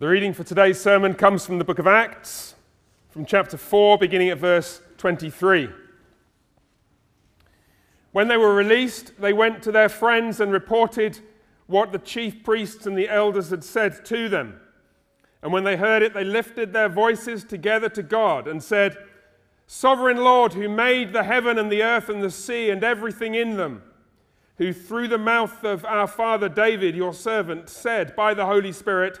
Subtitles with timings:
[0.00, 2.56] The reading for today's sermon comes from the book of Acts,
[3.10, 5.68] from chapter 4, beginning at verse 23.
[8.10, 11.20] When they were released, they went to their friends and reported
[11.68, 14.58] what the chief priests and the elders had said to them.
[15.44, 18.96] And when they heard it, they lifted their voices together to God and said,
[19.68, 23.56] Sovereign Lord, who made the heaven and the earth and the sea and everything in
[23.56, 23.84] them,
[24.58, 29.20] who through the mouth of our father David, your servant, said by the Holy Spirit,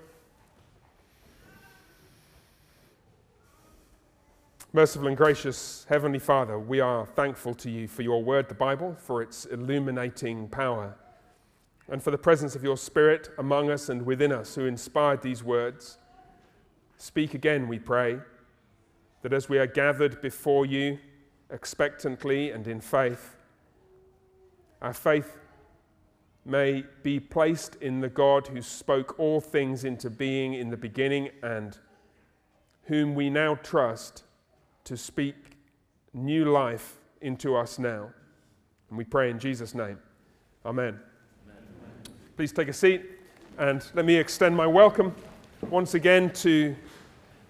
[4.73, 8.95] Merciful and gracious Heavenly Father, we are thankful to you for your word, the Bible,
[8.97, 10.95] for its illuminating power,
[11.89, 15.43] and for the presence of your Spirit among us and within us who inspired these
[15.43, 15.97] words.
[16.97, 18.19] Speak again, we pray,
[19.23, 20.99] that as we are gathered before you
[21.49, 23.35] expectantly and in faith,
[24.81, 25.35] our faith
[26.45, 31.27] may be placed in the God who spoke all things into being in the beginning
[31.43, 31.77] and
[32.83, 34.23] whom we now trust
[34.83, 35.35] to speak
[36.13, 38.09] new life into us now.
[38.89, 39.97] And we pray in Jesus' name.
[40.65, 40.99] Amen.
[41.47, 41.63] Amen.
[42.35, 43.03] Please take a seat
[43.57, 45.15] and let me extend my welcome
[45.69, 46.75] once again to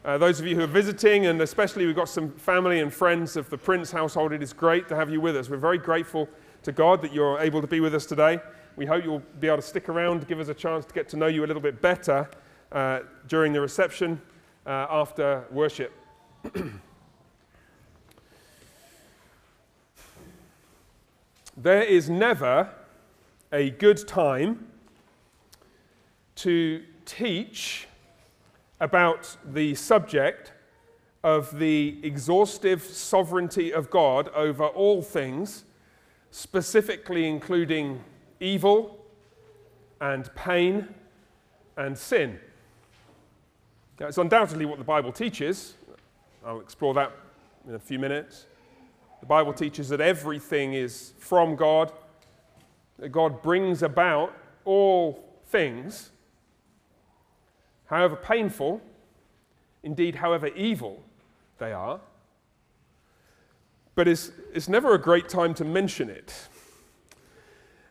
[0.04, 3.36] uh, those of you who are visiting, and especially we've got some family and friends
[3.38, 4.34] of the Prince household.
[4.34, 5.50] It is great to have you with us.
[5.50, 6.28] We're very grateful
[6.64, 8.40] to God that you're able to be with us today.
[8.76, 11.18] We hope you'll be able to stick around, give us a chance to get to
[11.18, 12.30] know you a little bit better
[12.72, 14.22] uh, during the reception
[14.66, 15.94] uh, after worship.
[21.58, 22.70] There is never
[23.52, 24.68] a good time
[26.36, 27.88] to teach
[28.80, 30.54] about the subject
[31.24, 35.66] of the exhaustive sovereignty of God over all things,
[36.32, 38.02] specifically including
[38.40, 39.06] evil
[40.00, 40.88] and pain
[41.76, 42.40] and sin.
[44.00, 45.76] Now, it's undoubtedly what the Bible teaches.
[46.46, 47.12] I'll explore that
[47.68, 48.48] in a few minutes.
[49.22, 51.94] The Bible teaches that everything is from God,
[53.00, 56.12] that God brings about all things,
[57.86, 58.82] however painful,
[59.84, 61.04] indeed, however evil
[61.60, 62.00] they are.
[63.94, 66.34] But it's, it's never a great time to mention it.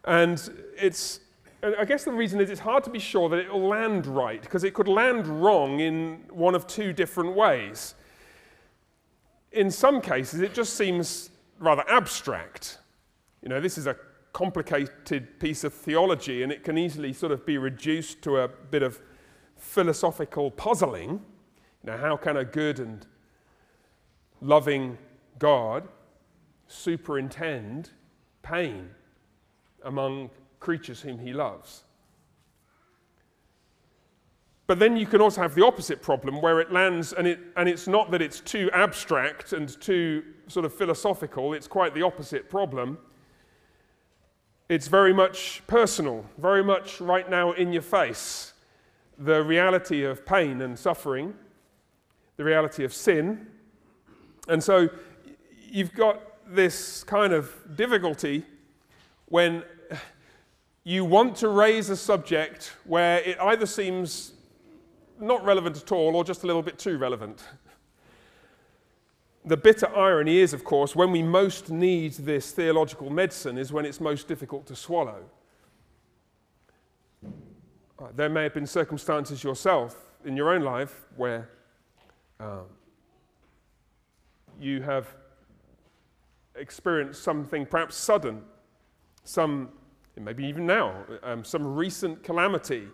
[0.05, 0.41] And
[0.77, 1.21] it's,
[1.63, 4.41] I guess the reason is it's hard to be sure that it will land right,
[4.41, 7.95] because it could land wrong in one of two different ways
[9.53, 12.79] in some cases, it just seems rather abstract.
[13.43, 13.97] You know, this is a
[14.33, 18.83] complicated piece of theology, and it can easily sort of be reduced to a bit
[18.83, 19.01] of
[19.57, 21.21] philosophical puzzling.
[21.83, 23.07] You know, how can a good and
[24.41, 24.99] loving
[25.39, 25.89] God
[26.67, 27.91] superintend
[28.43, 28.91] pain
[29.85, 31.85] among creatures whom he loves?
[34.71, 37.69] But then you can also have the opposite problem where it lands, and, it, and
[37.69, 42.49] it's not that it's too abstract and too sort of philosophical, it's quite the opposite
[42.49, 42.97] problem.
[44.69, 48.53] It's very much personal, very much right now in your face.
[49.19, 51.35] The reality of pain and suffering,
[52.37, 53.49] the reality of sin.
[54.47, 54.89] And so
[55.69, 58.47] you've got this kind of difficulty
[59.27, 59.65] when
[60.85, 64.35] you want to raise a subject where it either seems
[65.21, 67.43] not relevant at all or just a little bit too relevant.
[69.45, 73.87] The bitter irony is, of course, when we most need this theological medicine is when
[73.87, 75.23] it's most difficult to swallow.
[77.25, 81.49] Uh, there may have been circumstances yourself in your own life where
[82.39, 82.65] um,
[84.61, 85.15] you have
[86.55, 88.43] experienced something perhaps sudden,
[89.25, 89.71] some,
[90.19, 92.89] maybe even now, um, some recent calamity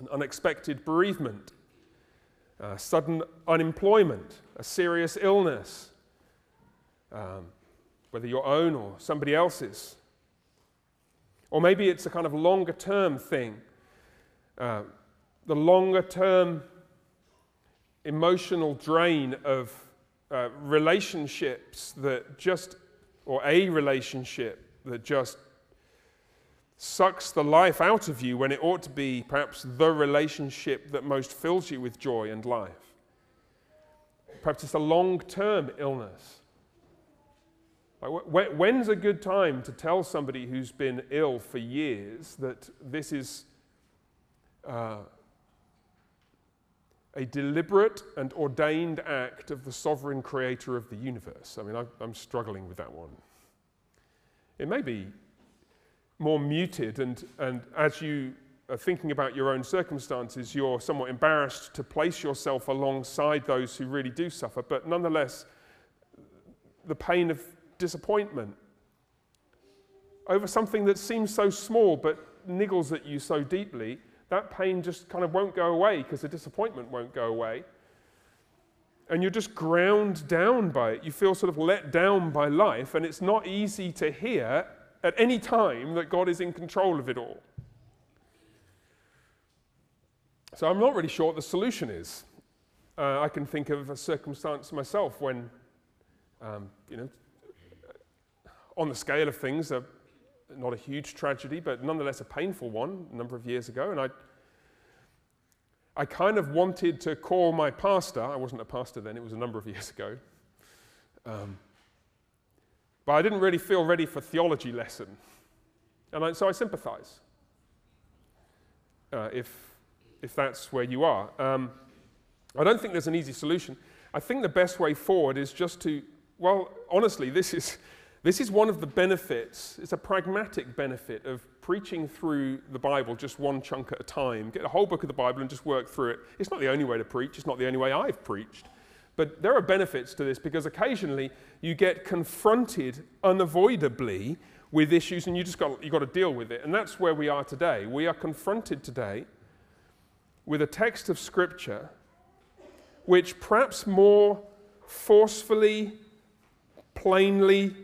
[0.00, 1.52] an unexpected bereavement,
[2.60, 5.90] uh, sudden unemployment, a serious illness,
[7.12, 7.46] um,
[8.10, 9.96] whether your own or somebody else's.
[11.50, 13.56] Or maybe it's a kind of longer term thing.
[14.58, 14.82] Uh,
[15.46, 16.62] the longer term
[18.04, 19.72] emotional drain of
[20.30, 22.76] uh, relationships that just,
[23.24, 25.38] or a relationship that just
[26.80, 31.02] sucks the life out of you when it ought to be perhaps the relationship that
[31.04, 32.94] most fills you with joy and life.
[34.42, 36.36] Perhaps it's a long term illness.
[38.00, 38.12] Like,
[38.56, 43.46] when's a good time to tell somebody who's been ill for years that this is
[44.64, 44.98] uh,
[47.14, 51.58] a deliberate and ordained act of the sovereign creator of the universe?
[51.60, 53.10] I mean, I'm struggling with that one.
[54.60, 55.08] It may be
[56.18, 58.34] more muted, and, and as you
[58.68, 63.86] are thinking about your own circumstances, you're somewhat embarrassed to place yourself alongside those who
[63.86, 65.46] really do suffer, but nonetheless,
[66.86, 67.42] the pain of
[67.78, 68.54] disappointment
[70.28, 73.98] over something that seems so small but niggles at you so deeply,
[74.28, 77.64] that pain just kind of won't go away because the disappointment won't go away.
[79.10, 81.04] And you're just ground down by it.
[81.04, 84.66] You feel sort of let down by life, and it's not easy to hear
[85.02, 87.40] at any time that God is in control of it all.
[90.54, 92.24] So I'm not really sure what the solution is.
[92.96, 95.48] Uh, I can think of a circumstance myself when,
[96.42, 97.08] um, you know,
[98.76, 99.84] on the scale of things, a,
[100.56, 103.92] not a huge tragedy, but nonetheless a painful one a number of years ago.
[103.92, 104.08] And I,
[105.96, 109.32] I kind of wanted to call my pastor, I wasn't a pastor then, it was
[109.32, 110.16] a number of years ago.
[111.24, 111.58] Um,
[113.08, 115.06] but I didn't really feel ready for theology lesson.
[116.12, 117.20] And I, so I sympathize
[119.14, 119.50] uh, if,
[120.20, 121.30] if that's where you are.
[121.40, 121.70] Um,
[122.54, 123.78] I don't think there's an easy solution.
[124.12, 126.02] I think the best way forward is just to,
[126.36, 127.78] well, honestly, this is,
[128.24, 133.16] this is one of the benefits, it's a pragmatic benefit of preaching through the Bible
[133.16, 134.50] just one chunk at a time.
[134.50, 136.18] Get a whole book of the Bible and just work through it.
[136.38, 138.66] It's not the only way to preach, it's not the only way I've preached.
[139.18, 144.36] But there are benefits to this because occasionally you get confronted unavoidably
[144.70, 146.64] with issues and you just got, you got to deal with it.
[146.64, 147.84] And that's where we are today.
[147.84, 149.24] We are confronted today
[150.46, 151.90] with a text of Scripture
[153.06, 154.40] which perhaps more
[154.86, 155.94] forcefully,
[156.94, 157.74] plainly,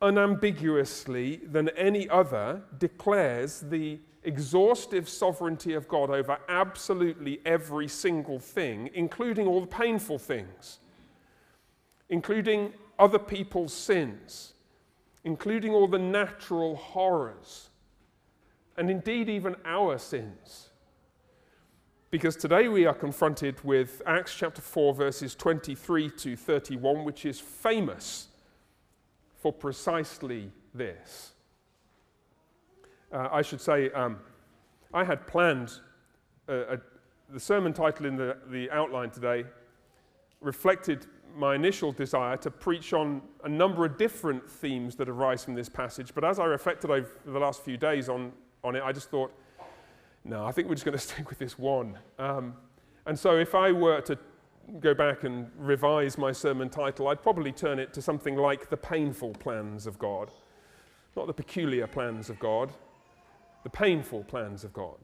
[0.00, 8.90] unambiguously than any other declares the exhaustive sovereignty of God over absolutely every single thing,
[8.94, 10.78] including all the painful things,
[12.08, 14.54] including other people's sins,
[15.24, 17.70] including all the natural horrors,
[18.76, 20.70] and indeed even our sins.
[22.10, 27.40] Because today we are confronted with Acts chapter 4, verses 23 to 31, which is
[27.40, 28.28] famous
[29.40, 31.31] for precisely this.
[33.12, 34.18] Uh, I should say, um,
[34.94, 35.72] I had planned
[36.48, 36.78] uh, a,
[37.30, 39.44] the sermon title in the, the outline today
[40.40, 41.06] reflected
[41.36, 45.68] my initial desire to preach on a number of different themes that arise from this
[45.68, 46.14] passage.
[46.14, 48.32] But as I reflected over the last few days on,
[48.64, 49.32] on it, I just thought,
[50.24, 51.98] no, I think we're just going to stick with this one.
[52.18, 52.54] Um,
[53.06, 54.18] and so if I were to
[54.80, 58.76] go back and revise my sermon title, I'd probably turn it to something like The
[58.76, 60.30] Painful Plans of God,
[61.16, 62.72] not the peculiar plans of God,
[63.62, 64.96] the painful plans of God.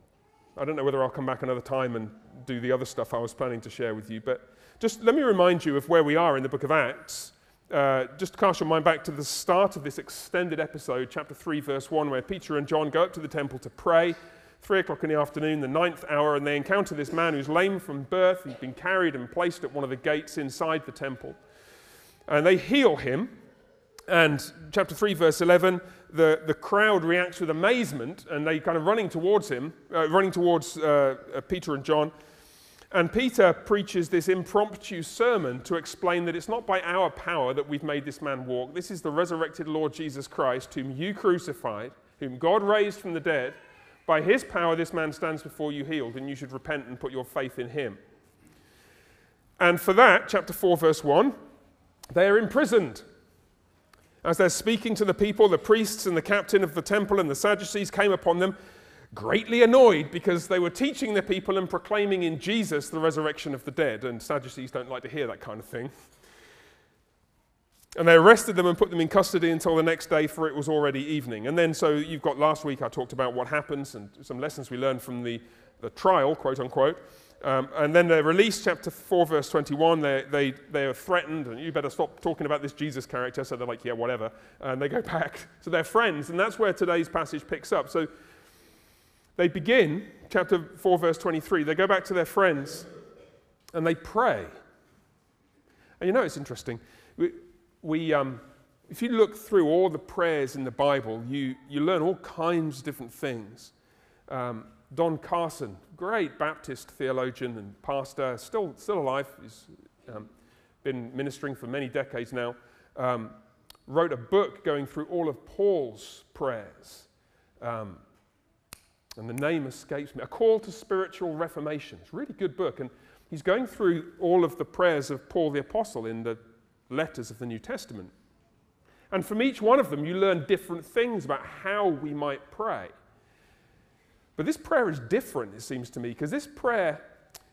[0.57, 2.11] I don't know whether I'll come back another time and
[2.47, 5.23] do the other stuff I was planning to share with you, but just let me
[5.23, 7.33] remind you of where we are in the book of Acts.
[7.71, 11.61] Uh, just cast your mind back to the start of this extended episode, chapter 3,
[11.61, 14.15] verse 1, where Peter and John go up to the temple to pray.
[14.63, 17.79] Three o'clock in the afternoon, the ninth hour, and they encounter this man who's lame
[17.79, 18.43] from birth.
[18.45, 21.35] He's been carried and placed at one of the gates inside the temple.
[22.27, 23.29] And they heal him.
[24.09, 25.81] And chapter 3, verse 11,
[26.13, 30.31] the, the crowd reacts with amazement and they kind of running towards him, uh, running
[30.31, 32.11] towards uh, uh, Peter and John.
[32.93, 37.69] And Peter preaches this impromptu sermon to explain that it's not by our power that
[37.69, 38.75] we've made this man walk.
[38.75, 43.21] This is the resurrected Lord Jesus Christ, whom you crucified, whom God raised from the
[43.21, 43.53] dead.
[44.07, 47.13] By his power, this man stands before you healed, and you should repent and put
[47.13, 47.99] your faith in him.
[49.61, 51.35] And for that, chapter 4, verse 1,
[52.15, 53.03] they are imprisoned.
[54.29, 57.31] As they're speaking to the people, the priests and the captain of the temple and
[57.31, 58.55] the Sadducees came upon them,
[59.15, 63.65] greatly annoyed because they were teaching the people and proclaiming in Jesus the resurrection of
[63.65, 64.05] the dead.
[64.05, 65.91] And Sadducees don't like to hear that kind of thing.
[67.97, 70.55] And they arrested them and put them in custody until the next day, for it
[70.55, 71.47] was already evening.
[71.47, 74.69] And then, so you've got last week, I talked about what happens and some lessons
[74.69, 75.41] we learned from the,
[75.81, 76.99] the trial, quote unquote.
[77.45, 80.01] Um, and then they're released, chapter 4, verse 21.
[80.01, 83.45] They, they, they are threatened, and you better stop talking about this Jesus character.
[83.45, 84.33] So they're like, yeah, whatever.
[84.61, 86.31] And they go back to their friends.
[86.31, 87.89] And that's where today's passage picks up.
[87.89, 88.09] So
[89.37, 91.63] they begin, chapter 4, verse 23.
[91.63, 92.87] They go back to their friends
[93.73, 94.45] and they pray.
[96.01, 96.81] And you know, it's interesting.
[97.17, 97.31] We,
[97.83, 98.41] we um,
[98.91, 102.79] if you look through all the prayers in the Bible, you, you learn all kinds
[102.79, 103.73] of different things.
[104.29, 104.65] Um,
[104.95, 109.67] Don Carson, great Baptist theologian and pastor, still, still alive, he's
[110.15, 110.29] um,
[110.85, 112.55] been ministering for many decades now,
[112.97, 113.31] um,
[113.89, 117.09] wrote a book going through all of Paul's prayers.
[117.61, 117.99] Um,
[119.17, 121.99] and the name escapes me A Call to Spiritual Reformation.
[122.01, 122.79] It's a really good book.
[122.79, 122.89] And
[123.29, 126.39] he's going through all of the prayers of Paul the Apostle in the
[126.91, 128.11] letters of the New Testament.
[129.11, 132.91] And from each one of them, you learn different things about how we might pray.
[134.39, 137.03] But this prayer is different, it seems to me, because this prayer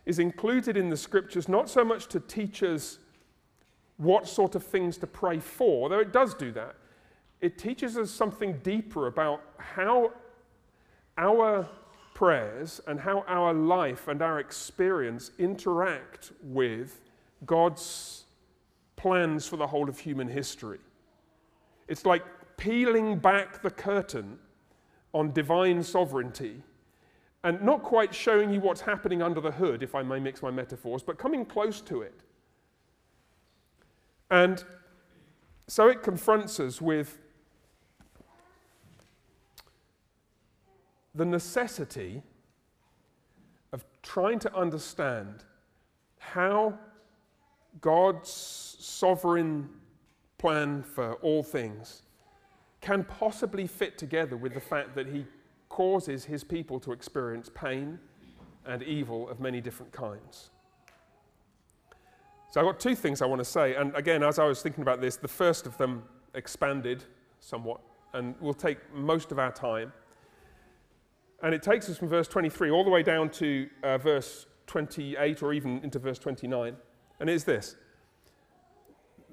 [0.05, 2.99] is included in the scriptures not so much to teach us
[3.97, 6.75] what sort of things to pray for, though it does do that.
[7.41, 10.11] It teaches us something deeper about how
[11.17, 11.67] our
[12.13, 17.01] prayers and how our life and our experience interact with
[17.47, 18.25] God's
[18.95, 20.81] plans for the whole of human history.
[21.87, 22.23] It's like
[22.57, 24.37] peeling back the curtain
[25.15, 26.61] on divine sovereignty
[27.45, 30.49] and not quite showing you what's happening under the hood, if I may mix my
[30.49, 32.19] metaphors, but coming close to it.
[34.31, 34.63] And
[35.67, 37.19] so it confronts us with
[41.13, 42.23] the necessity
[43.71, 45.43] of trying to understand
[46.17, 46.79] how
[47.79, 48.31] God's
[48.79, 49.69] sovereign
[50.39, 52.01] plan for all things
[52.81, 55.27] can possibly fit together with the fact that He
[55.75, 57.99] causes his people to experience pain
[58.65, 60.51] and evil of many different kinds.
[62.49, 63.75] So I've got two things I want to say.
[63.75, 66.03] And again, as I was thinking about this, the first of them
[66.33, 67.03] expanded
[67.41, 67.81] somewhat
[68.13, 69.91] and will take most of our time.
[71.43, 75.43] And it takes us from verse 23 all the way down to uh, verse 28
[75.43, 76.77] or even into verse 29.
[77.19, 77.75] And it is this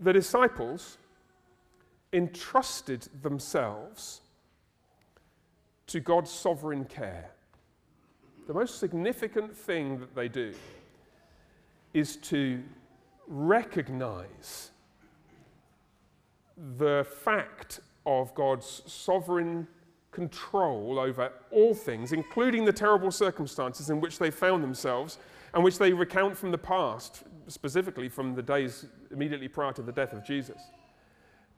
[0.01, 0.99] The disciples
[2.13, 4.23] entrusted themselves
[5.93, 7.31] to God's sovereign care.
[8.47, 10.55] The most significant thing that they do
[11.93, 12.63] is to
[13.29, 14.71] recognize
[16.79, 19.67] the fact of God's sovereign
[20.13, 25.19] control over all things, including the terrible circumstances in which they found themselves
[25.53, 29.93] and which they recount from the past, specifically from the days immediately prior to the
[29.93, 30.63] death of Jesus.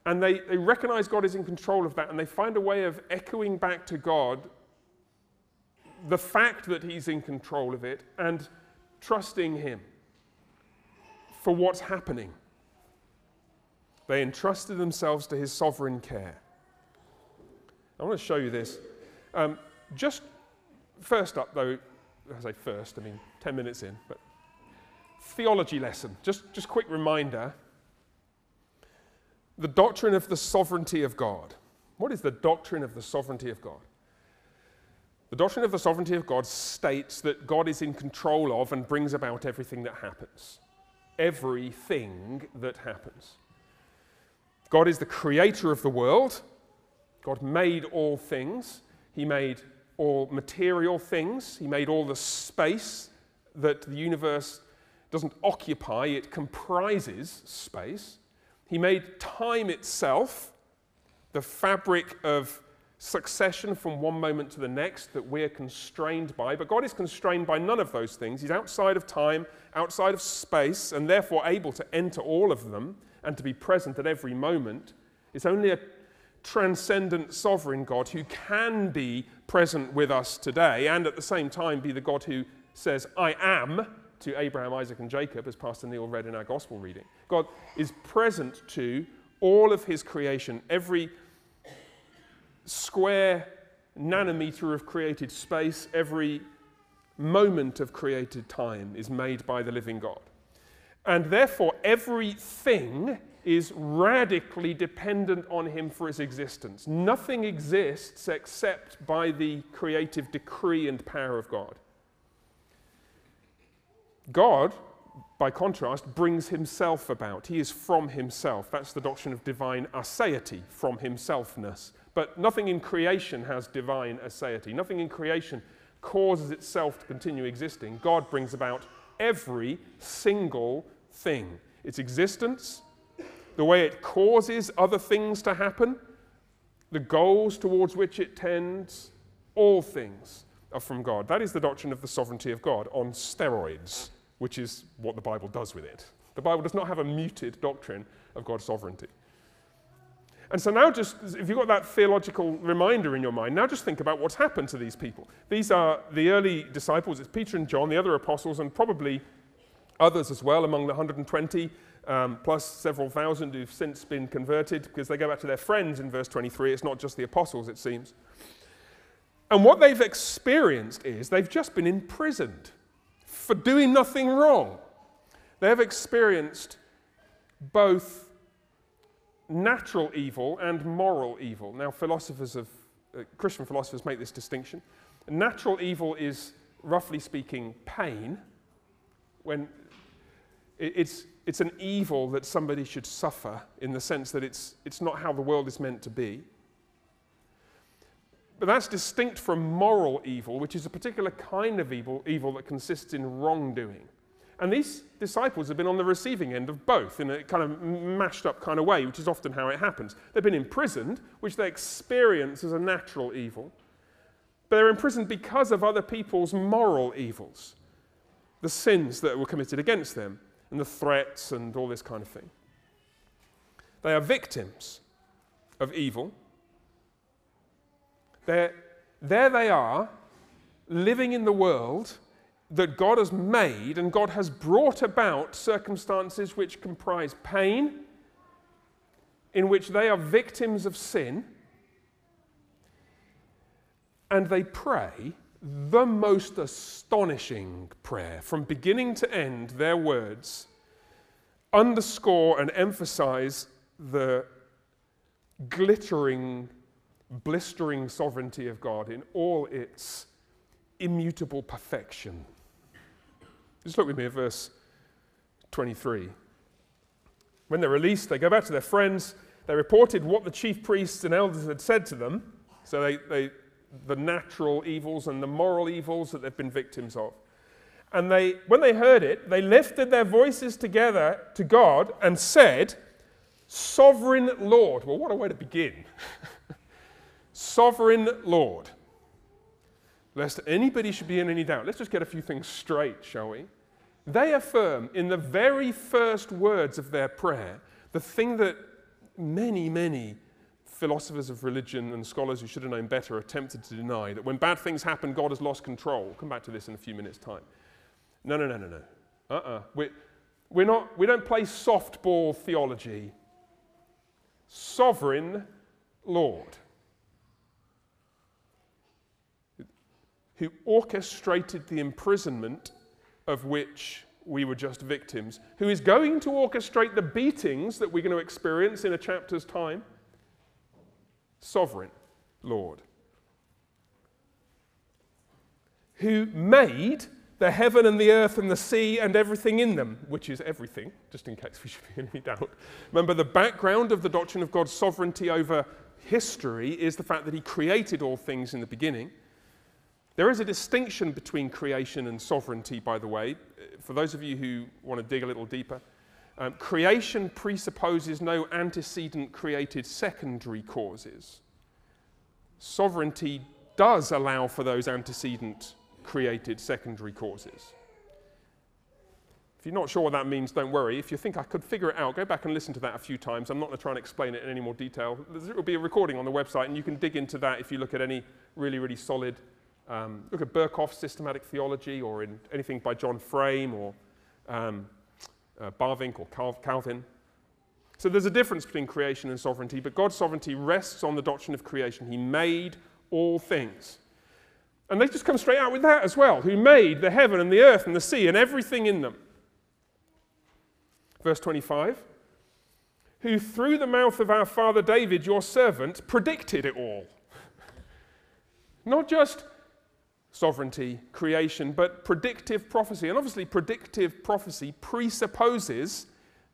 [0.07, 2.85] And they, they recognize God is in control of that, and they find a way
[2.85, 4.41] of echoing back to God
[6.09, 8.49] the fact that He's in control of it and
[9.01, 9.81] trusting Him
[11.43, 12.33] for what's happening.
[14.07, 16.39] They entrusted themselves to His sovereign care.
[17.99, 18.79] I want to show you this.
[19.33, 19.59] Um,
[19.95, 20.23] just
[21.01, 21.79] first up, though,
[22.37, 24.19] I say first, I mean 10 minutes in, but
[25.21, 26.15] theology lesson.
[26.23, 27.55] Just, just quick reminder
[29.59, 31.55] the doctrine of the sovereignty of God.
[31.99, 33.81] What is the doctrine of the sovereignty of God?
[35.31, 38.87] The doctrine of the sovereignty of God states that God is in control of and
[38.87, 40.59] brings about everything that happens.
[41.19, 43.35] Everything that happens.
[44.71, 46.43] God is the creator of the world.
[47.23, 48.83] God made all things.
[49.15, 49.61] He made
[49.97, 51.57] all material things.
[51.57, 53.11] He made all the space
[53.55, 54.61] that the universe
[55.11, 58.19] doesn't occupy, it comprises space.
[58.67, 60.53] He made time itself
[61.33, 62.61] the fabric of
[62.99, 66.57] succession from one moment to the next that we're constrained by.
[66.57, 68.41] But God is constrained by none of those things.
[68.41, 72.97] He's outside of time, outside of space, and therefore able to enter all of them
[73.23, 74.95] and to be present at every moment.
[75.35, 75.79] It's only a
[76.43, 81.81] transcendent sovereign God who can be present with us today and at the same time
[81.81, 82.45] be the God who
[82.75, 83.87] says, I am
[84.25, 87.05] to Abraham, Isaac, and Jacob, as Pastor Neil read in our gospel reading.
[87.29, 89.07] God is present to
[89.41, 91.11] all of his creation, every
[92.65, 93.47] square
[93.99, 96.41] nanometer of created space, every
[97.19, 100.21] moment of created time is made by the living God.
[101.07, 106.87] And therefore, everything is radically dependent on him for its existence.
[106.87, 111.79] Nothing exists except by the creative decree and power of God.
[114.33, 114.73] God,
[115.39, 117.47] by contrast, brings himself about.
[117.47, 118.71] He is from himself.
[118.71, 121.93] That's the doctrine of divine aseity, from himselfness.
[122.15, 124.73] But nothing in creation has divine aseity.
[124.73, 125.63] Nothing in creation
[126.05, 128.87] causes itself to continue existing, God brings about
[129.19, 131.59] every single thing.
[131.83, 132.83] Its existence,
[133.57, 135.97] the way it causes other things to happen,
[136.93, 139.11] the goals towards which it tends,
[139.55, 141.27] all things are from God.
[141.27, 145.23] That is the doctrine of the sovereignty of God on steroids, which is what the
[145.23, 146.07] Bible does with it.
[146.35, 149.07] The Bible does not have a muted doctrine of God's sovereignty.
[150.51, 153.85] And so now, just if you've got that theological reminder in your mind, now just
[153.85, 155.29] think about what's happened to these people.
[155.49, 159.21] These are the early disciples, it's Peter and John, the other apostles, and probably
[160.01, 161.71] others as well among the 120,
[162.07, 166.01] um, plus several thousand who've since been converted because they go back to their friends
[166.01, 166.73] in verse 23.
[166.73, 168.13] It's not just the apostles, it seems.
[169.51, 172.71] And what they've experienced is they've just been imprisoned
[173.45, 174.79] for doing nothing wrong.
[175.61, 176.79] They have experienced
[177.73, 178.29] both
[179.49, 181.73] natural evil and moral evil.
[181.73, 182.69] Now, philosophers of
[183.17, 184.83] uh, Christian philosophers make this distinction.
[185.29, 188.39] Natural evil is, roughly speaking, pain.
[189.43, 189.69] When
[190.79, 195.19] it's, it's an evil that somebody should suffer in the sense that it's, it's not
[195.19, 196.43] how the world is meant to be.
[198.65, 202.67] But that's distinct from moral evil, which is a particular kind of evil, evil that
[202.67, 204.09] consists in wrongdoing.
[204.59, 207.83] And these disciples have been on the receiving end of both in a kind of
[207.83, 210.17] mashed up kind of way, which is often how it happens.
[210.33, 213.71] They've been imprisoned, which they experience as a natural evil,
[214.71, 217.77] but they're imprisoned because of other people's moral evils,
[218.63, 220.41] the sins that were committed against them,
[220.71, 222.49] and the threats and all this kind of thing.
[224.01, 225.01] They are victims
[225.81, 226.33] of evil.
[228.47, 228.75] They're,
[229.23, 230.09] there they are,
[230.89, 232.19] living in the world
[232.71, 238.01] that God has made, and God has brought about circumstances which comprise pain,
[239.53, 241.45] in which they are victims of sin,
[244.31, 245.33] and they pray
[245.63, 248.41] the most astonishing prayer.
[248.43, 250.67] From beginning to end, their words
[251.73, 253.69] underscore and emphasize
[254.11, 254.45] the
[255.69, 256.69] glittering,
[257.31, 260.27] blistering sovereignty of God in all its
[261.01, 262.45] immutable perfection.
[263.83, 264.71] Just look with me at verse
[265.71, 266.29] 23.
[267.69, 269.35] When they're released, they go back to their friends.
[269.67, 272.53] They reported what the chief priests and elders had said to them.
[272.85, 273.51] So they, they,
[274.07, 277.33] the natural evils and the moral evils that they've been victims of.
[278.13, 282.95] And they, when they heard it, they lifted their voices together to God and said,
[283.67, 285.05] Sovereign Lord.
[285.05, 286.05] Well, what a way to begin.
[287.55, 288.91] Sovereign Lord
[290.35, 291.87] lest anybody should be in any doubt.
[291.87, 293.67] Let's just get a few things straight, shall we?
[294.27, 297.81] They affirm in the very first words of their prayer
[298.13, 298.77] the thing that
[299.37, 300.37] many, many
[300.85, 304.57] philosophers of religion and scholars who should have known better attempted to deny that when
[304.57, 306.25] bad things happen, God has lost control.
[306.25, 307.63] We'll come back to this in a few minutes' time.
[308.45, 309.01] No, no, no, no, no.
[309.51, 309.69] Uh uh-uh.
[309.69, 309.83] uh.
[309.95, 310.09] we
[310.71, 313.31] we're not, we don't play softball theology.
[314.67, 315.65] Sovereign
[316.25, 316.77] Lord.
[320.57, 322.93] Who orchestrated the imprisonment
[323.47, 328.23] of which we were just victims, who is going to orchestrate the beatings that we're
[328.23, 330.03] going to experience in a chapter's time.
[331.61, 332.11] Sovereign
[332.63, 333.03] Lord.
[336.15, 337.25] Who made
[337.59, 341.13] the heaven and the earth and the sea and everything in them, which is everything,
[341.31, 342.71] just in case we should be in any doubt.
[343.13, 345.87] Remember, the background of the doctrine of God's sovereignty over
[346.19, 349.31] history is the fact that He created all things in the beginning.
[350.37, 353.57] There is a distinction between creation and sovereignty, by the way,
[354.01, 356.01] for those of you who want to dig a little deeper.
[356.59, 361.61] Um, creation presupposes no antecedent created secondary causes.
[362.79, 363.61] Sovereignty
[363.97, 365.95] does allow for those antecedent
[366.25, 367.93] created secondary causes.
[369.79, 371.19] If you're not sure what that means, don't worry.
[371.19, 373.19] If you think I could figure it out, go back and listen to that a
[373.19, 373.71] few times.
[373.71, 375.39] I'm not going to try and explain it in any more detail.
[375.51, 377.93] There will be a recording on the website, and you can dig into that if
[377.93, 378.43] you look at any
[378.77, 379.57] really, really solid
[380.09, 384.15] um, look at Berkhof's systematic theology or in anything by John Frame or
[384.69, 385.07] um,
[385.81, 387.25] uh, Bavinck or Cal- Calvin.
[388.19, 391.75] So there's a difference between creation and sovereignty, but God's sovereignty rests on the doctrine
[391.75, 392.31] of creation.
[392.31, 392.97] He made
[393.31, 394.19] all things.
[395.11, 396.63] And they just come straight out with that as well.
[396.63, 399.37] Who made the heaven and the earth and the sea and everything in them.
[401.43, 402.23] Verse 25.
[403.41, 407.27] Who through the mouth of our father David, your servant, predicted it all.
[409.05, 409.65] Not just
[410.55, 413.29] sovereignty, creation, but predictive prophecy.
[413.29, 416.27] And obviously, predictive prophecy presupposes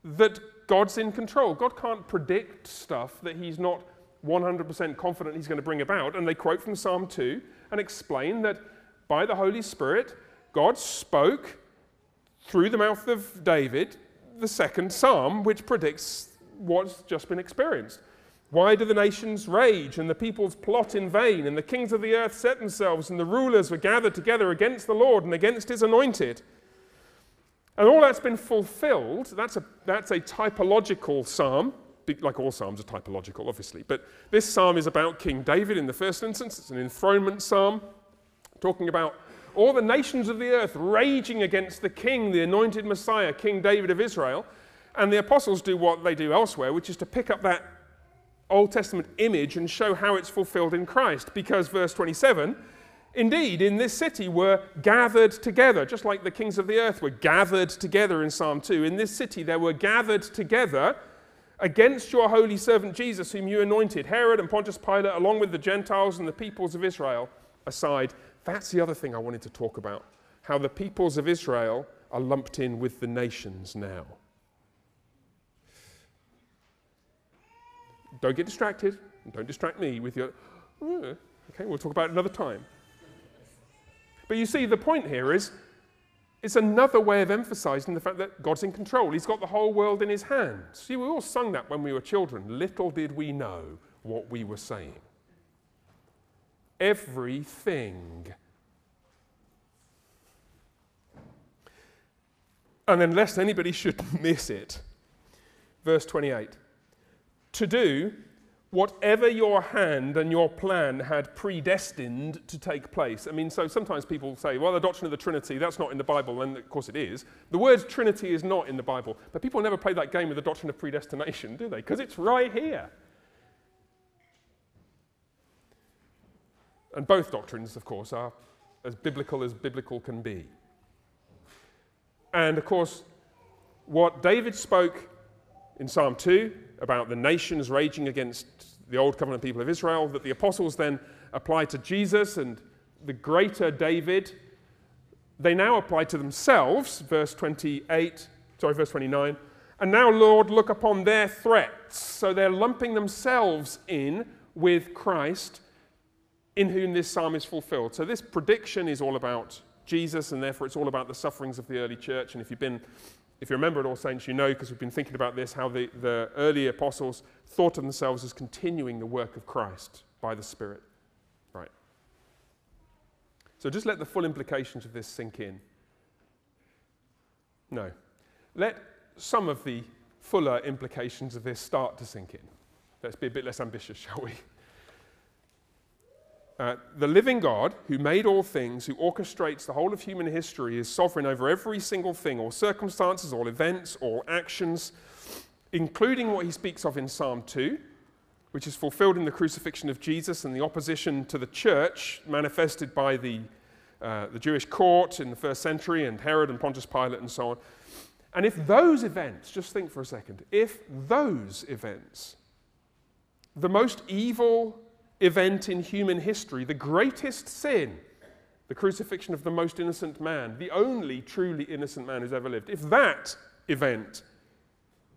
[0.05, 1.55] that God's in control.
[1.55, 3.83] God can't predict stuff that He's not
[4.27, 6.15] 100% confident He's going to bring about.
[6.15, 7.41] And they quote from Psalm 2
[7.71, 8.61] and explain that
[9.09, 10.15] by the Holy Spirit,
[10.53, 11.57] God spoke
[12.43, 13.97] through the mouth of David
[14.39, 18.01] the second psalm, which predicts what's just been experienced.
[18.51, 22.03] Why do the nations rage and the peoples plot in vain and the kings of
[22.03, 25.69] the earth set themselves and the rulers were gathered together against the Lord and against
[25.69, 26.43] his anointed?
[27.79, 29.33] And all that's been fulfilled.
[29.37, 31.73] That's a, that's a typological psalm,
[32.21, 33.85] like all psalms are typological, obviously.
[33.87, 36.59] But this psalm is about King David in the first instance.
[36.59, 37.81] It's an enthronement psalm,
[38.61, 39.15] talking about
[39.55, 43.91] all the nations of the earth raging against the king, the anointed Messiah, King David
[43.91, 44.45] of Israel.
[44.97, 47.63] And the apostles do what they do elsewhere, which is to pick up that
[48.51, 51.33] Old Testament image and show how it's fulfilled in Christ.
[51.35, 52.57] Because, verse 27,
[53.15, 57.11] indeed, in this city were gathered together, just like the kings of the earth were
[57.11, 58.85] gathered together in Psalm 2.
[58.85, 60.97] In this city, there were gathered together
[61.61, 65.59] against your holy servant Jesus, whom you anointed, Herod and Pontius Pilate, along with the
[65.59, 67.29] Gentiles and the peoples of Israel,
[67.67, 68.15] aside.
[68.45, 70.05] That's the other thing I wanted to talk about
[70.43, 74.05] how the peoples of Israel are lumped in with the nations now.
[78.21, 78.99] Don't get distracted.
[79.33, 80.33] Don't distract me with your,
[80.83, 82.65] okay, we'll talk about it another time.
[84.29, 85.51] But you see, the point here is
[86.43, 89.11] it's another way of emphasizing the fact that God's in control.
[89.11, 90.79] He's got the whole world in his hands.
[90.79, 92.59] See, we all sung that when we were children.
[92.59, 95.01] Little did we know what we were saying.
[96.79, 98.33] Everything.
[102.89, 104.81] And unless anybody should miss it,
[105.85, 106.57] verse 28
[107.53, 108.13] to do
[108.71, 113.27] whatever your hand and your plan had predestined to take place.
[113.27, 115.99] I mean, so sometimes people say, well, the doctrine of the Trinity, that's not in
[115.99, 117.25] the Bible, and of course it is.
[117.51, 120.37] The word Trinity is not in the Bible, but people never play that game with
[120.37, 121.79] the doctrine of predestination, do they?
[121.79, 122.91] Because it's right here.
[126.95, 128.33] And both doctrines, of course, are
[128.85, 130.47] as biblical as biblical can be.
[132.33, 133.03] And of course,
[133.87, 135.09] what David spoke
[135.81, 138.47] in Psalm 2 about the nations raging against
[138.89, 140.99] the old covenant people of Israel, that the apostles then
[141.33, 142.61] apply to Jesus and
[143.05, 144.33] the greater David.
[145.39, 149.37] They now apply to themselves, verse 28, sorry, verse 29.
[149.79, 151.99] And now, Lord, look upon their threats.
[151.99, 155.61] So they're lumping themselves in with Christ,
[156.57, 157.95] in whom this psalm is fulfilled.
[157.95, 161.67] So this prediction is all about Jesus, and therefore it's all about the sufferings of
[161.67, 162.35] the early church.
[162.35, 162.81] And if you've been
[163.41, 165.69] if you remember at All Saints, you know, because we've been thinking about this, how
[165.69, 170.43] the, the early apostles thought of themselves as continuing the work of Christ by the
[170.43, 170.83] Spirit.
[171.55, 171.71] Right.
[173.59, 175.59] So just let the full implications of this sink in.
[177.71, 177.91] No.
[178.55, 178.77] Let
[179.17, 179.85] some of the
[180.21, 182.41] fuller implications of this start to sink in.
[183.03, 184.33] Let's be a bit less ambitious, shall we?
[186.61, 190.79] Uh, the living God, who made all things, who orchestrates the whole of human history,
[190.79, 194.93] is sovereign over every single thing, all circumstances, all events, all actions,
[195.73, 197.79] including what he speaks of in Psalm 2,
[198.51, 202.95] which is fulfilled in the crucifixion of Jesus and the opposition to the church manifested
[202.95, 203.41] by the,
[204.03, 207.53] uh, the Jewish court in the first century and Herod and Pontius Pilate and so
[207.53, 207.57] on.
[208.35, 212.37] And if those events, just think for a second, if those events,
[213.57, 214.79] the most evil
[215.21, 217.99] event in human history, the greatest sin,
[218.69, 222.71] the crucifixion of the most innocent man, the only truly innocent man who's ever lived,
[222.71, 223.37] if that
[223.69, 224.23] event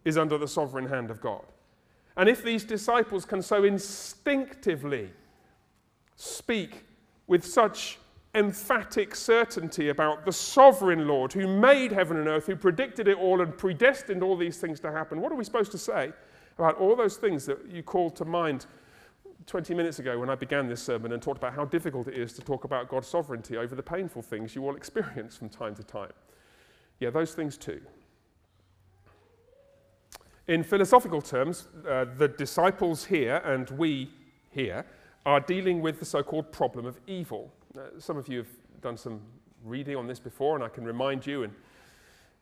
[0.05, 1.45] is under the sovereign hand of God,
[2.17, 5.09] and if these disciples can so instinctively
[6.15, 6.83] speak
[7.27, 7.97] with such
[8.35, 13.41] emphatic certainty about the sovereign Lord who made heaven and earth, who predicted it all
[13.41, 16.11] and predestined all these things to happen, what are we supposed to say
[16.57, 18.65] about all those things that you call to mind
[19.45, 22.33] 20 minutes ago when I began this sermon and talked about how difficult it is
[22.33, 25.83] to talk about God's sovereignty over the painful things you all experience from time to
[25.83, 26.11] time.
[26.99, 27.81] Yeah, those things too.
[30.47, 34.09] In philosophical terms, uh, the disciples here and we
[34.51, 34.85] here
[35.25, 37.51] are dealing with the so called problem of evil.
[37.77, 39.21] Uh, some of you have done some
[39.63, 41.53] reading on this before, and I can remind you, and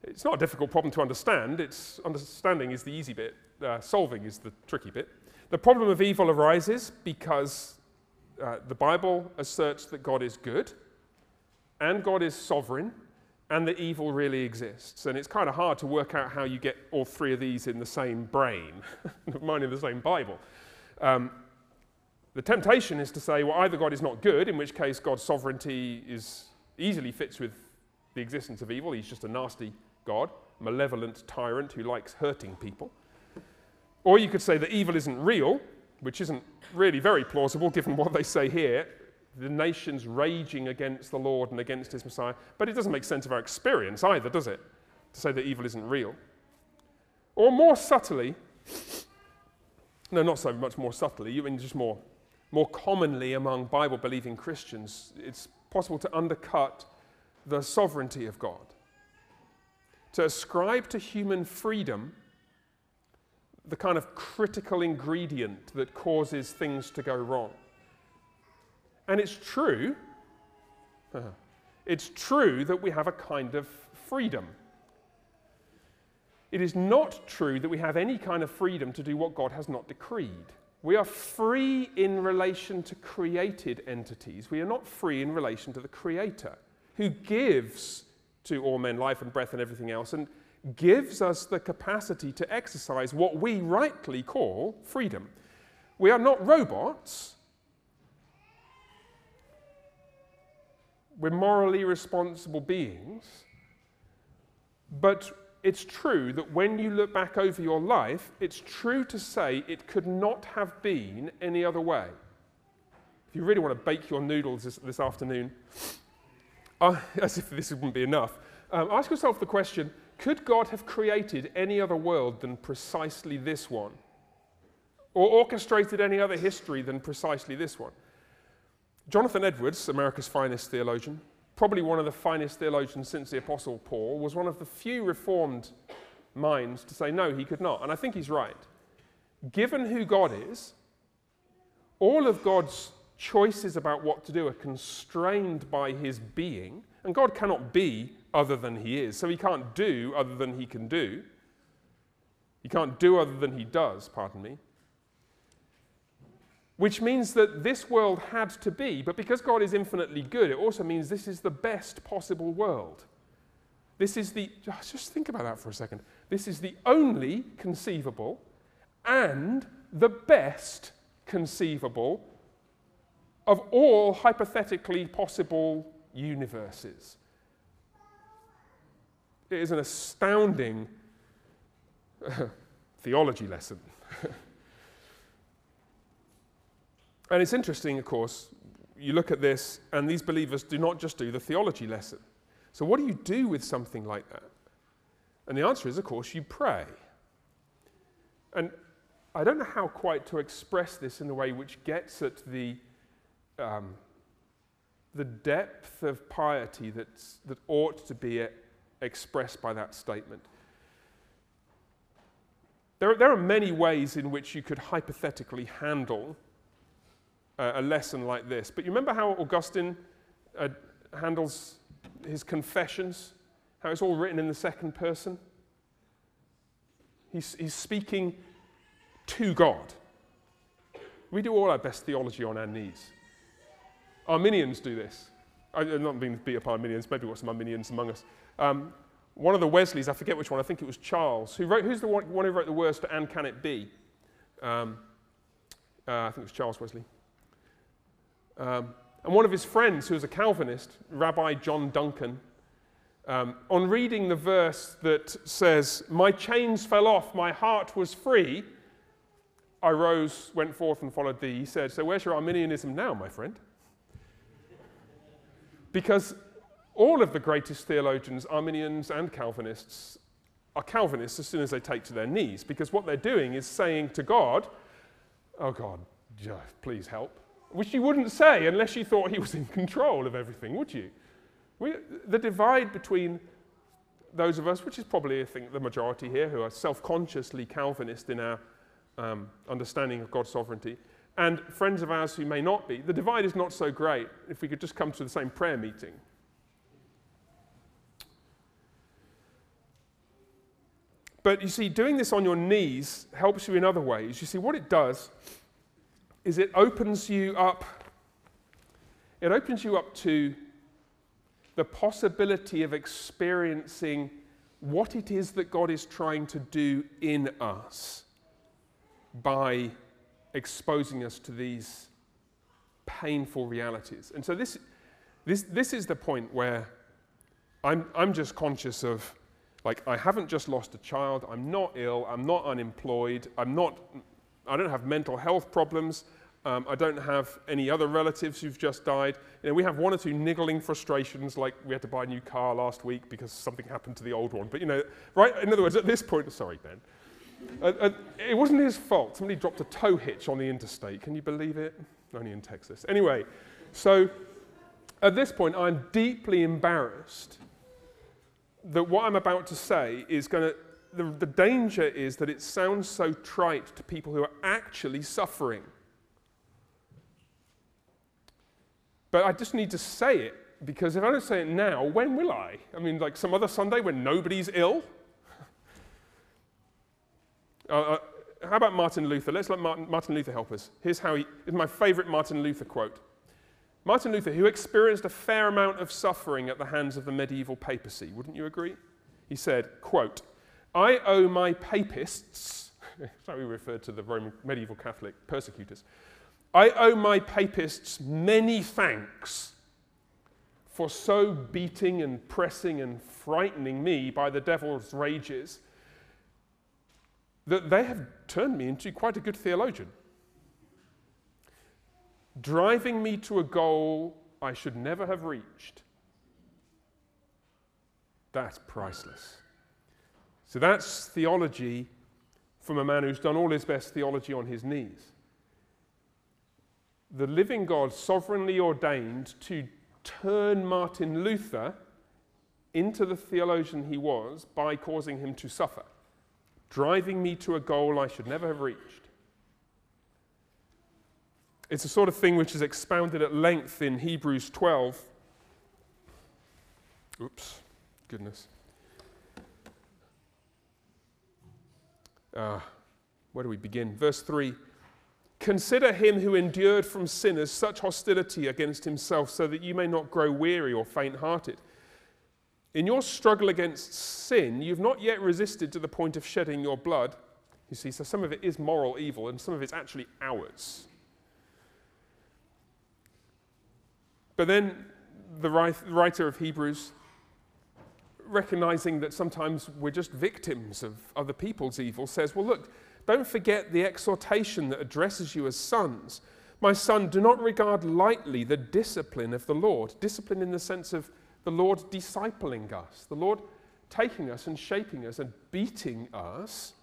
[0.03, 1.59] it's not a difficult problem to understand.
[1.59, 5.07] It's understanding is the easy bit, uh, solving is the tricky bit.
[5.51, 7.75] The problem of evil arises because
[8.41, 10.71] uh, the Bible asserts that God is good
[11.81, 12.93] and God is sovereign
[13.49, 15.07] and that evil really exists.
[15.07, 17.67] And it's kind of hard to work out how you get all three of these
[17.67, 18.71] in the same brain,
[19.41, 20.39] mine in the same Bible.
[21.01, 21.29] Um,
[22.33, 25.21] the temptation is to say, well, either God is not good, in which case God's
[25.21, 26.45] sovereignty is
[26.77, 27.51] easily fits with
[28.13, 28.93] the existence of evil.
[28.93, 29.73] He's just a nasty
[30.05, 30.29] God,
[30.61, 32.89] malevolent tyrant who likes hurting people.
[34.03, 35.59] Or you could say that evil isn't real,
[35.99, 38.87] which isn't really very plausible given what they say here.
[39.37, 42.33] the nations raging against the Lord and against his Messiah.
[42.57, 44.59] But it doesn't make sense of our experience either, does it?
[45.13, 46.15] To say that evil isn't real.
[47.35, 48.35] Or more subtly,
[50.11, 51.97] no, not so much more subtly, you mean just more,
[52.51, 56.85] more commonly among Bible believing Christians, it's possible to undercut
[57.45, 58.59] the sovereignty of God.
[60.13, 62.13] To ascribe to human freedom
[63.69, 67.51] the kind of critical ingredient that causes things to go wrong.
[69.07, 69.95] And it's true,
[71.13, 71.21] uh,
[71.85, 73.67] it's true that we have a kind of
[74.07, 74.47] freedom.
[76.51, 79.51] It is not true that we have any kind of freedom to do what God
[79.51, 80.45] has not decreed.
[80.83, 84.49] We are free in relation to created entities.
[84.49, 86.57] We are not free in relation to the Creator,
[86.95, 88.05] who gives
[88.45, 90.27] to all men life and breath and everything else, and
[90.75, 95.29] gives us the capacity to exercise what we rightly call freedom.
[95.97, 97.35] We are not robots.
[101.17, 103.25] We're morally responsible beings.
[104.99, 105.31] But
[105.63, 109.87] it's true that when you look back over your life, it's true to say it
[109.87, 112.07] could not have been any other way.
[113.29, 115.51] If you really want to bake your noodles this, this afternoon,
[116.81, 118.37] uh, as if this wouldn't be enough,
[118.71, 123.71] um, ask yourself the question could God have created any other world than precisely this
[123.71, 123.91] one?
[125.15, 127.91] Or orchestrated any other history than precisely this one?
[129.09, 131.19] Jonathan Edwards, America's finest theologian,
[131.55, 135.03] probably one of the finest theologians since the Apostle Paul, was one of the few
[135.03, 135.71] reformed
[136.35, 137.81] minds to say no, he could not.
[137.81, 138.55] And I think he's right.
[139.51, 140.73] Given who God is,
[141.97, 147.33] all of God's choices about what to do are constrained by his being, and God
[147.33, 149.17] cannot be other than he is.
[149.17, 151.23] So he can't do other than he can do.
[152.61, 154.57] He can't do other than he does, pardon me.
[156.77, 160.57] Which means that this world had to be, but because God is infinitely good, it
[160.57, 163.05] also means this is the best possible world.
[163.97, 166.01] This is the, just think about that for a second.
[166.29, 168.41] This is the only conceivable
[169.05, 170.91] and the best
[171.25, 172.23] conceivable
[173.45, 177.17] of all hypothetically possible universes.
[179.51, 180.87] It is an astounding
[182.99, 183.79] theology lesson.
[187.29, 188.47] and it's interesting, of course,
[188.97, 192.19] you look at this, and these believers do not just do the theology lesson.
[192.71, 194.43] So, what do you do with something like that?
[195.47, 196.85] And the answer is, of course, you pray.
[198.53, 198.71] And
[199.35, 202.77] I don't know how quite to express this in a way which gets at the,
[203.59, 203.95] um,
[205.13, 208.39] the depth of piety that's, that ought to be
[209.01, 210.41] expressed by that statement.
[212.99, 216.35] There, there are many ways in which you could hypothetically handle
[217.57, 218.71] uh, a lesson like this.
[218.71, 219.97] But you remember how Augustine
[220.57, 220.69] uh,
[221.19, 221.75] handles
[222.27, 223.33] his confessions?
[223.79, 225.39] How it's all written in the second person?
[227.31, 228.35] He's, he's speaking
[229.27, 229.93] to God.
[231.31, 233.07] We do all our best theology on our knees.
[234.27, 235.29] Arminians do this.
[235.73, 238.25] I'm not being beat up Arminians, maybe we've got some Arminians among us.
[238.59, 238.93] Um,
[239.35, 241.83] one of the Wesleys, I forget which one, I think it was Charles, who wrote,
[241.83, 243.89] who's the one, one who wrote the words to And Can It Be?
[244.61, 244.97] Um,
[246.07, 247.03] uh, I think it was Charles Wesley.
[248.57, 252.39] Um, and one of his friends, who was a Calvinist, Rabbi John Duncan,
[253.27, 258.63] um, on reading the verse that says, My chains fell off, my heart was free,
[259.83, 261.59] I rose, went forth, and followed thee.
[261.59, 263.57] He said, So where's your Arminianism now, my friend?
[265.91, 266.35] Because
[267.01, 270.19] all of the greatest theologians, Arminians and Calvinists,
[270.75, 273.65] are Calvinists as soon as they take to their knees, because what they're doing is
[273.65, 274.67] saying to God,
[275.57, 275.99] Oh God,
[276.83, 277.39] please help.
[277.71, 281.09] Which you wouldn't say unless you thought he was in control of everything, would you?
[281.79, 281.93] We,
[282.27, 283.39] the divide between
[284.35, 287.65] those of us, which is probably, I think, the majority here, who are self consciously
[287.65, 288.59] Calvinist in our
[289.17, 290.97] um, understanding of God's sovereignty,
[291.39, 294.61] and friends of ours who may not be, the divide is not so great if
[294.61, 296.13] we could just come to the same prayer meeting
[301.43, 304.41] But you see, doing this on your knees helps you in other ways.
[304.41, 305.31] You see, what it does
[306.45, 307.83] is it opens you up.
[309.41, 310.53] It opens you up to
[311.75, 314.29] the possibility of experiencing
[314.81, 318.23] what it is that God is trying to do in us
[319.41, 319.89] by
[320.53, 322.09] exposing us to these
[323.05, 324.31] painful realities.
[324.35, 324.77] And so, this,
[325.45, 326.87] this, this is the point where
[327.83, 329.33] I'm, I'm just conscious of
[329.83, 333.99] like, I haven't just lost a child, I'm not ill, I'm not unemployed, I'm not,
[334.67, 336.25] I don't have mental health problems,
[336.63, 339.37] Um, I don't have any other relatives who've just died.
[339.63, 342.27] You know, we have one or two niggling frustrations, like we had to buy a
[342.27, 344.67] new car last week because something happened to the old one.
[344.69, 345.01] But you know,
[345.33, 345.53] right?
[345.63, 347.01] In other words, at this point, sorry, Ben.
[347.81, 349.37] Uh, uh, it wasn't his fault.
[349.37, 351.21] Somebody dropped a tow hitch on the interstate.
[351.21, 351.99] Can you believe it?
[352.31, 353.05] Only in Texas.
[353.09, 353.43] Anyway,
[353.91, 354.29] so
[355.23, 357.57] at this point, I'm deeply embarrassed
[358.85, 360.75] that what I'm about to say is going to.
[361.13, 365.83] The, the danger is that it sounds so trite to people who are actually suffering.
[369.29, 370.53] But I just need to say it
[370.85, 372.77] because if I don't say it now, when will I?
[372.95, 375.03] I mean, like some other Sunday when nobody's ill?
[377.89, 378.17] uh, uh,
[378.67, 379.51] how about Martin Luther?
[379.51, 380.91] Let's let Martin, Martin Luther help us.
[381.01, 383.19] Here's how he, is my favorite Martin Luther quote.
[384.03, 387.75] Martin Luther, who experienced a fair amount of suffering at the hands of the medieval
[387.75, 388.95] papacy, wouldn't you agree?
[389.47, 390.41] He said, quote,
[390.95, 392.91] I owe my papists,
[393.47, 396.03] how he referred to the Roman medieval Catholic persecutors,
[396.73, 399.73] I owe my papists many thanks
[400.89, 405.79] for so beating and pressing and frightening me by the devil's rages
[407.67, 410.09] that they have turned me into quite a good theologian,
[412.61, 416.03] driving me to a goal I should never have reached.
[418.51, 419.57] That's priceless.
[420.65, 422.07] So that's theology
[422.79, 425.31] from a man who's done all his best theology on his knees
[427.33, 429.87] the living God sovereignly ordained to
[430.23, 431.93] turn Martin Luther
[432.93, 436.03] into the theologian he was by causing him to suffer,
[436.89, 439.20] driving me to a goal I should never have reached.
[441.91, 445.21] It's a sort of thing which is expounded at length in Hebrews 12.
[447.41, 447.79] Oops,
[448.29, 448.69] goodness.
[452.55, 452.79] Uh,
[453.51, 454.15] where do we begin?
[454.15, 454.73] Verse 3
[455.59, 460.31] Consider him who endured from sinners such hostility against himself, so that you may not
[460.31, 461.81] grow weary or faint hearted.
[462.93, 466.95] In your struggle against sin, you've not yet resisted to the point of shedding your
[466.95, 467.35] blood.
[467.89, 471.07] You see, so some of it is moral evil, and some of it's actually ours.
[474.61, 475.05] But then
[475.59, 477.13] the writer of Hebrews,
[478.45, 482.91] recognizing that sometimes we're just victims of other people's evil, says, Well, look,
[483.25, 486.41] don't forget the exhortation that addresses you as sons.
[486.79, 490.13] My son, do not regard lightly the discipline of the Lord.
[490.19, 491.31] Discipline in the sense of
[491.63, 493.63] the Lord discipling us, the Lord
[494.11, 496.93] taking us and shaping us and beating us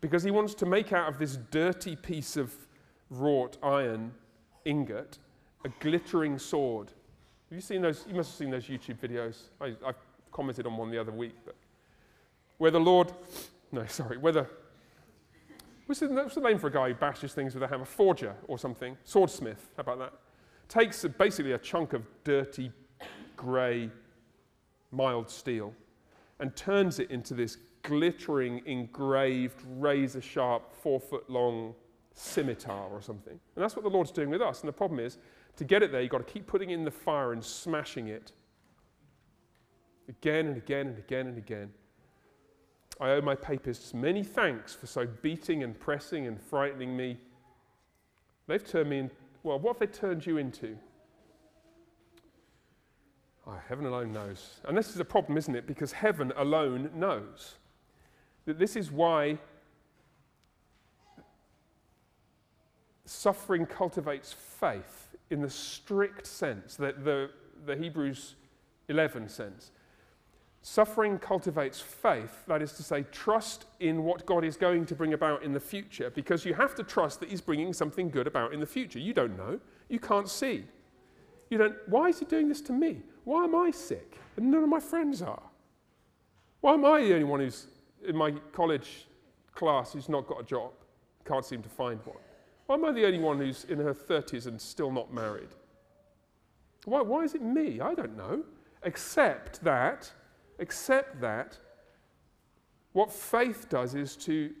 [0.00, 2.52] because he wants to make out of this dirty piece of
[3.10, 4.10] wrought iron
[4.64, 5.18] ingot
[5.64, 6.88] a glittering sword.
[7.48, 8.04] Have you seen those?
[8.08, 9.42] You must have seen those YouTube videos.
[9.60, 9.92] I, I
[10.32, 11.54] commented on one the other week, but
[12.58, 13.12] where the Lord,
[13.72, 14.46] no, sorry, where the
[15.86, 17.84] What's the, what's the name for a guy who bashes things with a hammer?
[17.84, 18.96] Forger or something?
[19.04, 20.12] Swordsmith, how about that?
[20.68, 22.72] Takes a, basically a chunk of dirty,
[23.36, 23.88] grey,
[24.90, 25.72] mild steel
[26.40, 31.74] and turns it into this glittering, engraved, razor sharp, four foot long
[32.14, 33.38] scimitar or something.
[33.54, 34.60] And that's what the Lord's doing with us.
[34.60, 35.18] And the problem is,
[35.56, 38.32] to get it there, you've got to keep putting in the fire and smashing it
[40.08, 41.70] again and again and again and again.
[43.00, 47.18] I owe my papists many thanks for so beating and pressing and frightening me.
[48.46, 49.10] They've turned me in,
[49.42, 50.78] well, what have they turned you into?
[53.46, 54.60] Oh, heaven alone knows.
[54.64, 55.66] And this is a problem, isn't it?
[55.66, 57.56] Because heaven alone knows.
[58.46, 59.38] That this is why
[63.04, 67.30] suffering cultivates faith in the strict sense, that the,
[67.64, 68.36] the Hebrews
[68.88, 69.70] 11 sense.
[70.62, 75.12] Suffering cultivates faith, that is to say, trust in what God is going to bring
[75.12, 78.52] about in the future, because you have to trust that He's bringing something good about
[78.52, 78.98] in the future.
[78.98, 80.64] You don't know, you can't see.
[81.50, 83.02] You don't, why is He doing this to me?
[83.24, 85.42] Why am I sick and none of my friends are?
[86.60, 87.68] Why am I the only one who's
[88.06, 89.06] in my college
[89.54, 90.72] class who's not got a job,
[91.24, 92.16] can't seem to find one?
[92.66, 95.50] Why am I the only one who's in her 30s and still not married?
[96.84, 97.80] Why, why is it me?
[97.80, 98.44] I don't know.
[98.82, 100.12] Except that
[100.58, 101.58] Except that
[102.92, 104.52] what faith does is to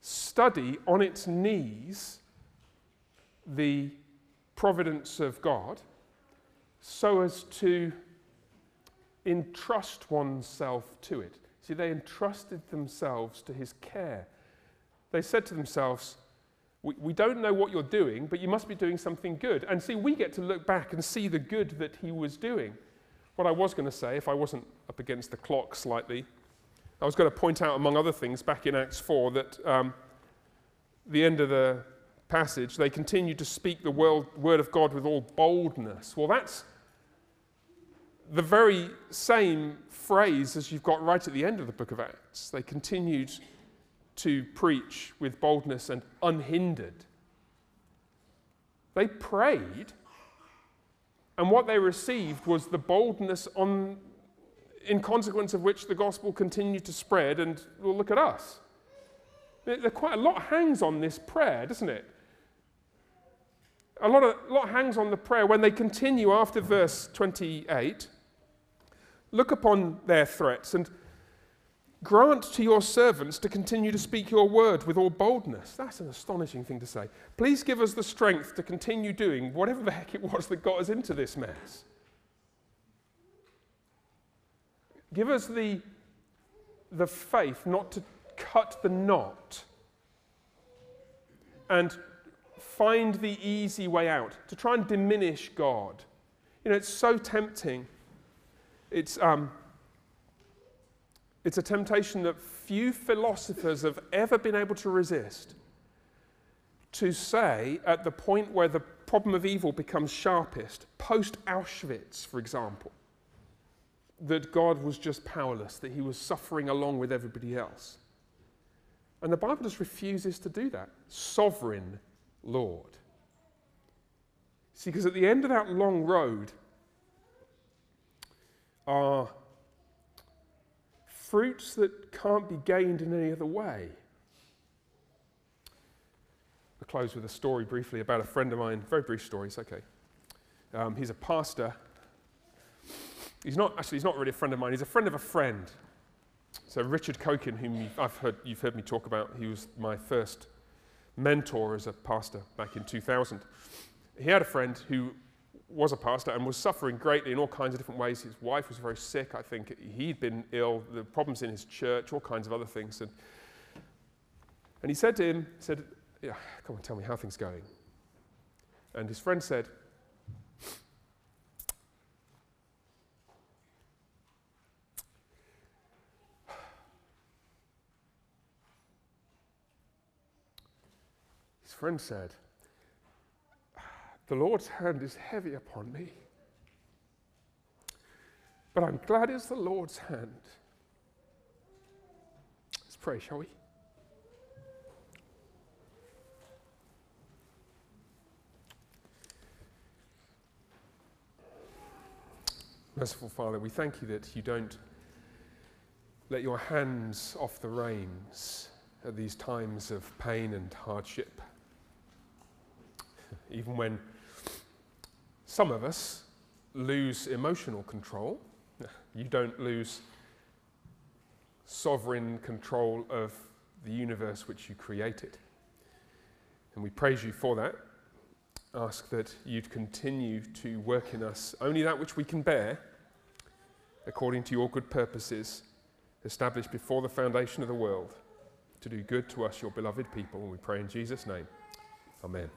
[0.00, 2.20] study on its knees
[3.46, 3.90] the
[4.56, 5.80] providence of God
[6.80, 7.92] so as to
[9.26, 11.38] entrust oneself to it.
[11.62, 14.26] See, they entrusted themselves to his care.
[15.12, 16.16] They said to themselves,
[16.82, 19.64] we, we don't know what you're doing, but you must be doing something good.
[19.68, 22.74] And see, we get to look back and see the good that he was doing.
[23.36, 26.24] What I was going to say, if I wasn't up against the clock slightly,
[27.00, 29.94] I was going to point out, among other things, back in Acts 4, that um,
[31.06, 31.84] the end of the
[32.28, 36.16] passage, they continued to speak the word of God with all boldness.
[36.16, 36.64] Well, that's
[38.32, 42.00] the very same phrase as you've got right at the end of the book of
[42.00, 42.50] Acts.
[42.50, 43.30] They continued
[44.18, 47.04] to preach with boldness and unhindered.
[48.94, 49.92] They prayed,
[51.36, 53.96] and what they received was the boldness on,
[54.86, 57.38] in consequence of which the gospel continued to spread.
[57.38, 58.58] And well, look at us.
[59.94, 62.04] Quite a lot hangs on this prayer, doesn't it?
[64.00, 68.08] A lot, of, a lot hangs on the prayer when they continue after verse 28.
[69.30, 70.90] Look upon their threats and
[72.04, 75.74] grant to your servants to continue to speak your word with all boldness.
[75.74, 77.08] That's an astonishing thing to say.
[77.36, 80.80] Please give us the strength to continue doing whatever the heck it was that got
[80.80, 81.84] us into this mess.
[85.12, 85.80] Give us the,
[86.92, 88.02] the faith not to
[88.36, 89.64] cut the knot
[91.70, 91.96] and
[92.58, 96.04] find the easy way out, to try and diminish God.
[96.64, 97.86] You know, it's so tempting.
[98.90, 99.50] It's, um,
[101.44, 105.54] it's a temptation that few philosophers have ever been able to resist.
[106.92, 112.38] To say, at the point where the problem of evil becomes sharpest, post Auschwitz, for
[112.38, 112.92] example,
[114.20, 117.98] that God was just powerless, that he was suffering along with everybody else.
[119.22, 120.90] And the Bible just refuses to do that.
[121.08, 121.98] Sovereign
[122.42, 122.96] Lord.
[124.74, 126.52] See, because at the end of that long road
[128.86, 129.28] are
[131.28, 133.88] fruits that can't be gained in any other way.
[136.80, 138.82] I'll close with a story briefly about a friend of mine.
[138.88, 139.80] Very brief story, it's okay.
[140.72, 141.74] Um, he's a pastor.
[143.44, 145.18] He's not, actually, he's not really a friend of mine, he's a friend of a
[145.18, 145.70] friend.
[146.66, 149.96] So, Richard Coekin, whom you've, I've heard, you've heard me talk about, he was my
[149.96, 150.48] first
[151.16, 153.40] mentor as a pastor back in 2000.
[154.18, 155.12] He had a friend who
[155.68, 158.22] was a pastor and was suffering greatly in all kinds of different ways.
[158.22, 159.76] His wife was very sick, I think.
[159.96, 163.02] He'd been ill, the problems in his church, all kinds of other things.
[163.02, 163.10] And,
[164.82, 165.84] and he said to him, he said,
[166.22, 167.62] yeah, come on, tell me how things going.
[168.94, 169.68] And his friend said,
[181.62, 182.32] his friend said,
[184.28, 186.12] The Lord's hand is heavy upon me,
[188.74, 190.28] but I'm glad it's the Lord's hand.
[192.84, 193.46] Let's pray, shall we?
[202.96, 204.76] Merciful Father, we thank you that you don't
[206.28, 208.68] let your hands off the reins
[209.06, 211.40] at these times of pain and hardship
[213.50, 213.98] even when
[215.58, 216.22] some of us
[216.74, 218.38] lose emotional control,
[219.12, 220.02] you don't lose
[221.66, 223.32] sovereign control of
[223.84, 225.36] the universe which you created.
[226.76, 227.74] And we praise you for that.
[228.72, 232.78] Ask that you'd continue to work in us only that which we can bear,
[234.06, 235.64] according to your good purposes,
[236.24, 238.14] established before the foundation of the world,
[238.80, 240.40] to do good to us, your beloved people.
[240.40, 241.48] And we pray in Jesus' name.
[242.22, 242.48] Amen.